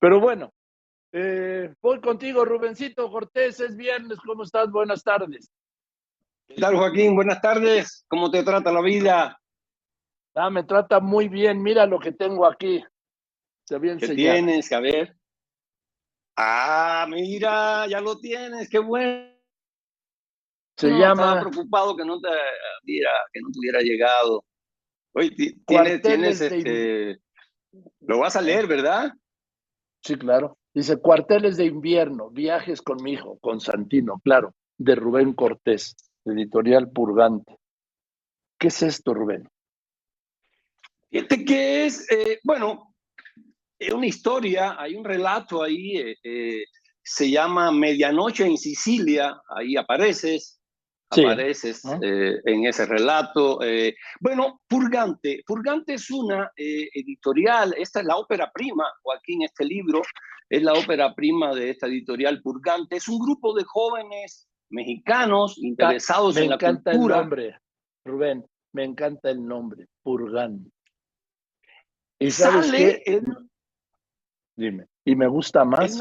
[0.00, 0.52] Pero bueno,
[1.12, 4.70] eh, voy contigo, Rubencito Cortés, es viernes, ¿cómo estás?
[4.70, 5.50] Buenas tardes.
[6.46, 7.14] ¿Qué tal, Joaquín?
[7.14, 8.04] Buenas tardes.
[8.08, 9.38] ¿Cómo te trata la vida?
[10.34, 11.62] Ah, me trata muy bien.
[11.62, 12.82] Mira lo que tengo aquí.
[13.66, 14.72] Te ¿Qué tienes?
[14.72, 15.14] A ver.
[16.36, 18.70] Ah, mira, ya lo tienes.
[18.70, 19.36] Qué bueno.
[20.76, 21.10] Se llama.
[21.10, 22.28] Estaba preocupado que no te
[22.84, 24.44] mira, que no tuviera llegado.
[25.12, 25.30] Oye,
[25.66, 27.20] tienes, tienes este.
[28.00, 29.12] Lo vas a leer, ¿verdad?
[30.08, 30.56] Sí, claro.
[30.72, 35.94] Dice Cuarteles de invierno, viajes con mi hijo, con Santino, claro, de Rubén Cortés
[36.24, 37.58] editorial Purgante.
[38.58, 39.46] ¿Qué es esto, Rubén?
[41.10, 42.94] Fíjate que es, eh, bueno,
[43.78, 46.64] es una historia, hay un relato ahí, eh, eh,
[47.02, 50.57] se llama Medianoche en Sicilia, ahí apareces,
[51.10, 53.60] apareces en ese relato.
[54.20, 60.02] bueno, Purgante, Purgante es una editorial, esta es la ópera prima, Joaquín, este libro
[60.50, 66.36] es la ópera prima de esta editorial Purgante, es un grupo de jóvenes mexicanos interesados
[66.36, 66.72] en la cultura.
[66.72, 67.58] Me encanta el nombre,
[68.04, 70.70] Rubén, me encanta el nombre, Purgán.
[72.18, 73.22] ¿Y sabes qué?
[74.56, 75.96] Dime, y me gusta más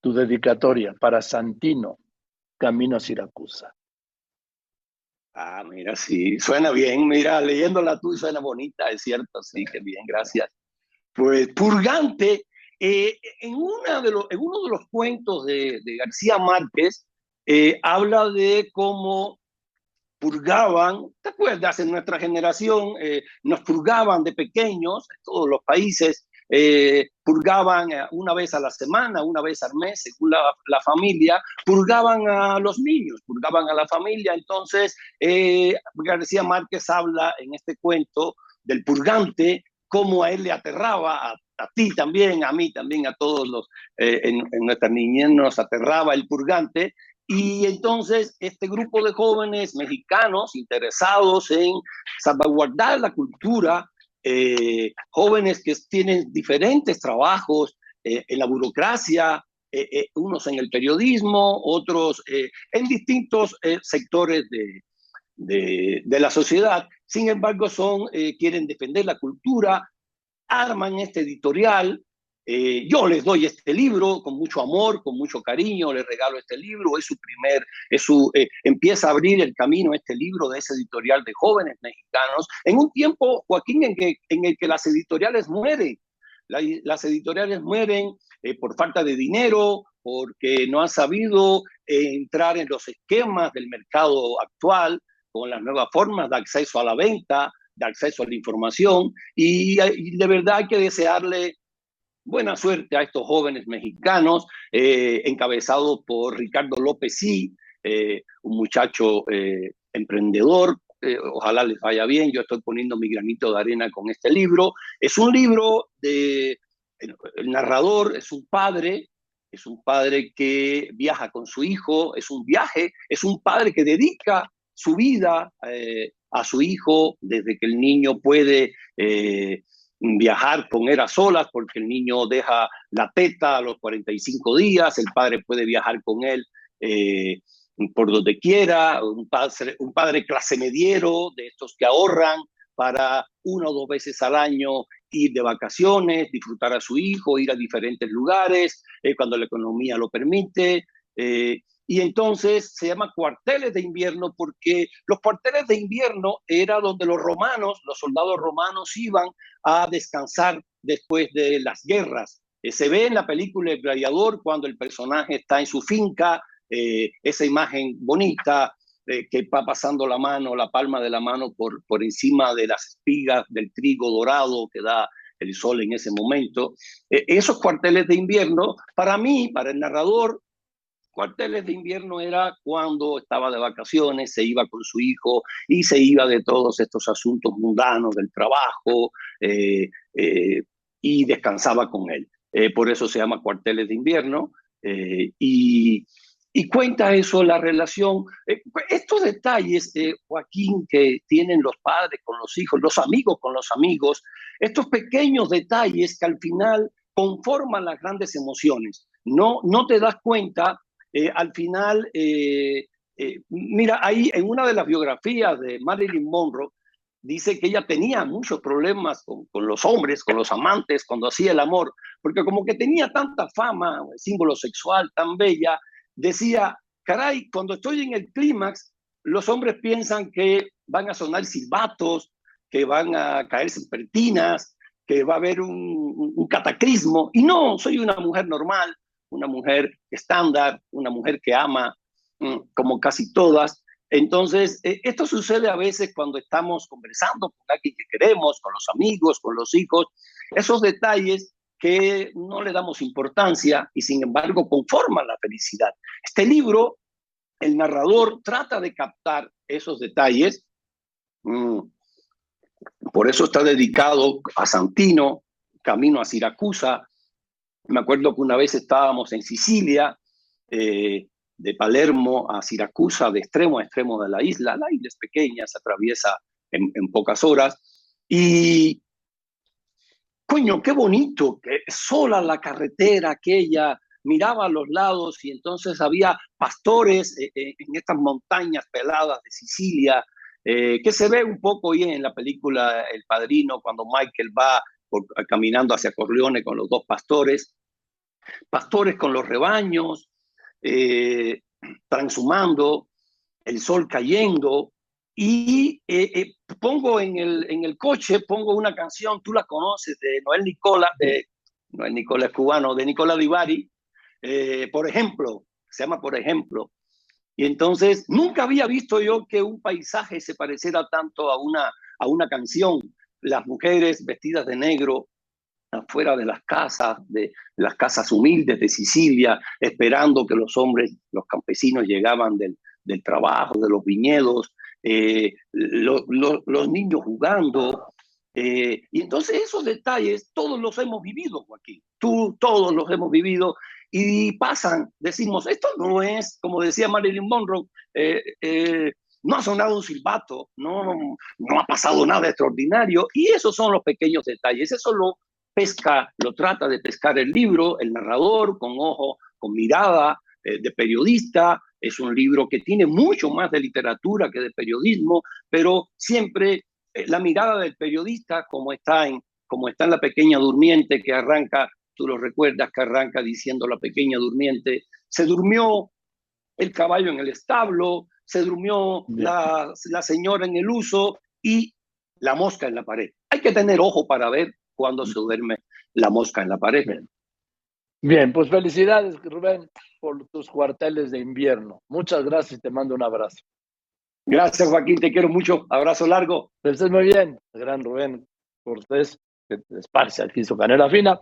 [0.00, 1.98] tu dedicatoria para Santino,
[2.56, 3.74] Camino a Siracusa.
[5.34, 10.04] Ah, mira, sí, suena bien, mira, leyéndola tú suena bonita, es cierto, sí, que bien,
[10.06, 10.48] gracias.
[11.12, 12.46] Pues Purgante,
[12.78, 17.06] eh, en, uno de los cuentos de, de García Márquez,
[17.46, 19.40] eh, habla de cómo
[20.20, 21.80] purgaban, ¿te acuerdas?
[21.80, 28.34] En nuestra generación eh, nos purgaban de pequeños, en todos los países, eh, purgaban una
[28.34, 33.20] vez a la semana, una vez al mes, según la, familia, purgaban a los niños,
[33.26, 34.34] purgaban a la familia.
[34.34, 34.96] Entonces,
[35.94, 38.34] García Márquez habla en este cuento
[38.64, 43.46] del purgante, cómo a él le aterraba, a, ti también, a mí también, a todos
[43.46, 46.94] los, en, en nuestra niñez nos aterraba el purgante,
[47.32, 51.70] y entonces este grupo de jóvenes mexicanos interesados en
[52.18, 53.88] salvaguardar la cultura,
[54.22, 59.42] eh, jóvenes que tienen diferentes trabajos eh, en la burocracia,
[59.72, 64.44] eh, unos en el periodismo, otros en distintos sectores
[65.36, 66.88] de, la sociedad.
[67.06, 67.68] Sin embargo,
[68.38, 69.88] quieren defender la cultura,
[70.48, 72.02] arman este editorial,
[72.52, 76.56] eh, yo les doy este libro con mucho amor, con mucho cariño, les regalo este
[76.56, 80.58] libro, es su primer, es su, eh, empieza a abrir el camino este libro de
[80.58, 84.84] ese editorial de jóvenes mexicanos, en un tiempo, Joaquín, en, que, en el que las
[84.84, 85.96] editoriales mueren,
[86.48, 92.88] las editoriales mueren eh, por falta de dinero, porque no han sabido entrar en los
[92.88, 94.98] esquemas del mercado actual,
[95.30, 99.80] con las nuevas formas de acceso a la venta, de acceso a la información, y,
[99.80, 101.54] y de verdad hay que desearle
[102.24, 107.18] buena suerte a estos jóvenes mexicanos, eh, encabezados por Ricardo López
[107.82, 110.76] eh, un muchacho eh, emprendedor.
[111.32, 112.30] ojalá les vaya bien.
[112.32, 114.72] Yo estoy poniendo mi granito de arena con este libro.
[115.00, 116.58] Es un libro de.
[116.98, 119.08] El, narrador es un padre,
[119.50, 123.84] es un padre que viaja con su hijo, es un viaje, es un padre que
[123.84, 125.50] dedica su vida
[126.30, 128.74] a su hijo desde que el niño puede
[130.00, 134.98] viajar con él a solas porque el niño deja la teta a los 45 días,
[134.98, 136.44] el padre puede viajar con él
[136.80, 137.40] eh,
[137.94, 142.38] por donde quiera, un padre, clase mediero de estos que ahorran
[142.74, 147.50] para una o dos veces al año ir de vacaciones, disfrutar a su hijo, ir
[147.50, 150.84] a diferentes lugares, eh, cuando la economía lo permite.
[151.16, 157.04] Eh, y entonces se llama cuarteles de invierno porque los cuarteles de invierno era donde
[157.04, 159.26] los romanos, los soldados romanos iban
[159.64, 162.42] a descansar después de las guerras.
[162.62, 166.40] Eh, se ve en la película El Gladiador cuando el personaje está en su finca,
[166.70, 168.72] eh, esa imagen bonita
[169.08, 172.68] eh, que va pasando la mano, la palma de la mano por, por encima de
[172.68, 175.08] las espigas del trigo dorado que da
[175.40, 176.74] el sol en ese momento.
[177.08, 180.40] esos cuarteles de invierno, para mí, para el narrador,
[181.10, 185.98] cuarteles de invierno era cuando estaba de vacaciones, se iba con su hijo y se
[185.98, 190.62] iba de todos estos asuntos mundanos del trabajo eh, eh,
[191.00, 192.28] y descansaba con él.
[192.52, 194.52] Eh, por eso se llama cuarteles de invierno
[194.82, 196.06] y,
[196.54, 198.24] y, cuenta eso la relación.
[198.88, 199.92] estos detalles,
[200.26, 204.22] Joaquín, que tienen los padres con los hijos, los amigos con los amigos,
[204.58, 209.06] estos pequeños detalles que al final conforman las grandes emociones.
[209.26, 210.80] No, no te das cuenta
[211.12, 212.86] eh, al final, eh,
[213.16, 216.70] eh, mira, ahí en una de las biografías de Marilyn Monroe,
[217.22, 221.60] dice que ella tenía muchos problemas con, los hombres, con los amantes, cuando hacía el
[221.60, 221.92] amor,
[222.22, 225.78] porque como que tenía tanta fama, símbolo sexual tan bella,
[226.14, 232.32] decía, caray, cuando estoy en el clímax, los hombres piensan que van a sonar silbatos,
[232.70, 238.14] que van a caerse pertinas, que va a haber un cataclismo, y no, soy una
[238.14, 238.94] mujer normal,
[239.30, 241.96] una mujer estándar, una mujer que ama,
[242.38, 247.94] mm, como casi todas, entonces, eh, esto sucede a veces cuando estamos conversando con alguien
[247.96, 250.06] que queremos, con los amigos, con los hijos,
[250.50, 255.90] esos detalles que no le damos importancia y sin embargo conforman la felicidad.
[256.22, 256.98] Este libro,
[257.60, 260.66] el narrador trata de captar esos detalles.
[261.44, 261.80] Mm,
[263.12, 265.44] por eso está dedicado a Santino,
[265.82, 267.08] camino a Siracusa.
[267.88, 270.16] Me acuerdo que una vez estábamos en Sicilia,
[270.70, 274.76] eh, de Palermo a Siracusa, de extremo a extremo de la isla.
[274.76, 276.34] La isla es pequeña, se atraviesa
[276.70, 277.78] en, pocas horas.
[278.26, 279.02] Y,
[280.46, 286.38] coño, qué bonito, que sola la carretera aquella, miraba a los lados y entonces había
[286.56, 290.24] pastores eh, eh, en estas montañas peladas de Sicilia,
[290.62, 294.82] que se ve un poco bien en la película El Padrino, cuando Michael va
[295.48, 297.74] caminando hacia Corleone con los dos pastores,
[298.68, 300.30] pastores con los rebaños,
[300.82, 301.62] eh,
[302.08, 303.08] transhumando,
[303.64, 304.92] el sol cayendo,
[305.34, 310.18] y eh, eh, pongo en el, en el coche, pongo una canción, tú la conoces,
[310.20, 311.46] de Noel Nicola, de
[311.92, 313.90] Noel Nicola es cubano, de Nicola Divari,
[314.42, 316.90] eh, por ejemplo, se llama Por ejemplo.
[317.56, 322.26] Y entonces nunca había visto yo que un paisaje se pareciera tanto a una, a
[322.26, 323.00] una canción.
[323.42, 325.28] Las mujeres vestidas de negro,
[325.90, 331.44] afuera de las casas, de las casas humildes de Sicilia, esperando que los hombres, los
[331.46, 338.14] campesinos llegaban del, del trabajo, de los viñedos, eh, los niños jugando.
[338.54, 342.02] Eh, y entonces esos detalles todos los hemos vivido, Joaquín.
[342.18, 343.76] Tú, todos los hemos vivido
[344.10, 350.02] y pasan, decimos, esto no es, como decía Marilyn Monroe, eh, no ha sonado un
[350.02, 351.14] silbato, no,
[351.58, 353.26] no ha pasado nada extraordinario.
[353.34, 355.38] Y esos son los pequeños detalles, eso lo,
[355.74, 360.90] pesca, lo trata de pescar el libro, el narrador, con ojo, con mirada eh, de
[360.90, 361.80] periodista.
[362.00, 367.26] Es un libro que tiene mucho más de literatura que de periodismo, pero siempre eh,
[367.26, 371.88] la mirada del periodista, como está, en, como está en La Pequeña Durmiente, que arranca,
[372.14, 376.10] tú lo recuerdas, que arranca diciendo La Pequeña Durmiente, se durmió
[376.76, 381.94] el caballo en el establo, se durmió la, la señora en el uso y
[382.40, 383.30] la mosca en la pared.
[383.48, 385.76] Hay que tener ojo para ver cuando se duerme
[386.14, 387.04] la mosca en la pared.
[388.20, 389.88] Bien, pues felicidades, Rubén,
[390.20, 392.02] por tus cuarteles de invierno.
[392.08, 393.58] Muchas gracias y te mando un abrazo.
[394.44, 395.86] Gracias, Joaquín, te quiero mucho.
[395.88, 396.72] Abrazo largo.
[396.82, 398.48] Que estés muy bien, gran Rubén
[398.82, 401.38] Cortés, que te esparce aquí su canela fina.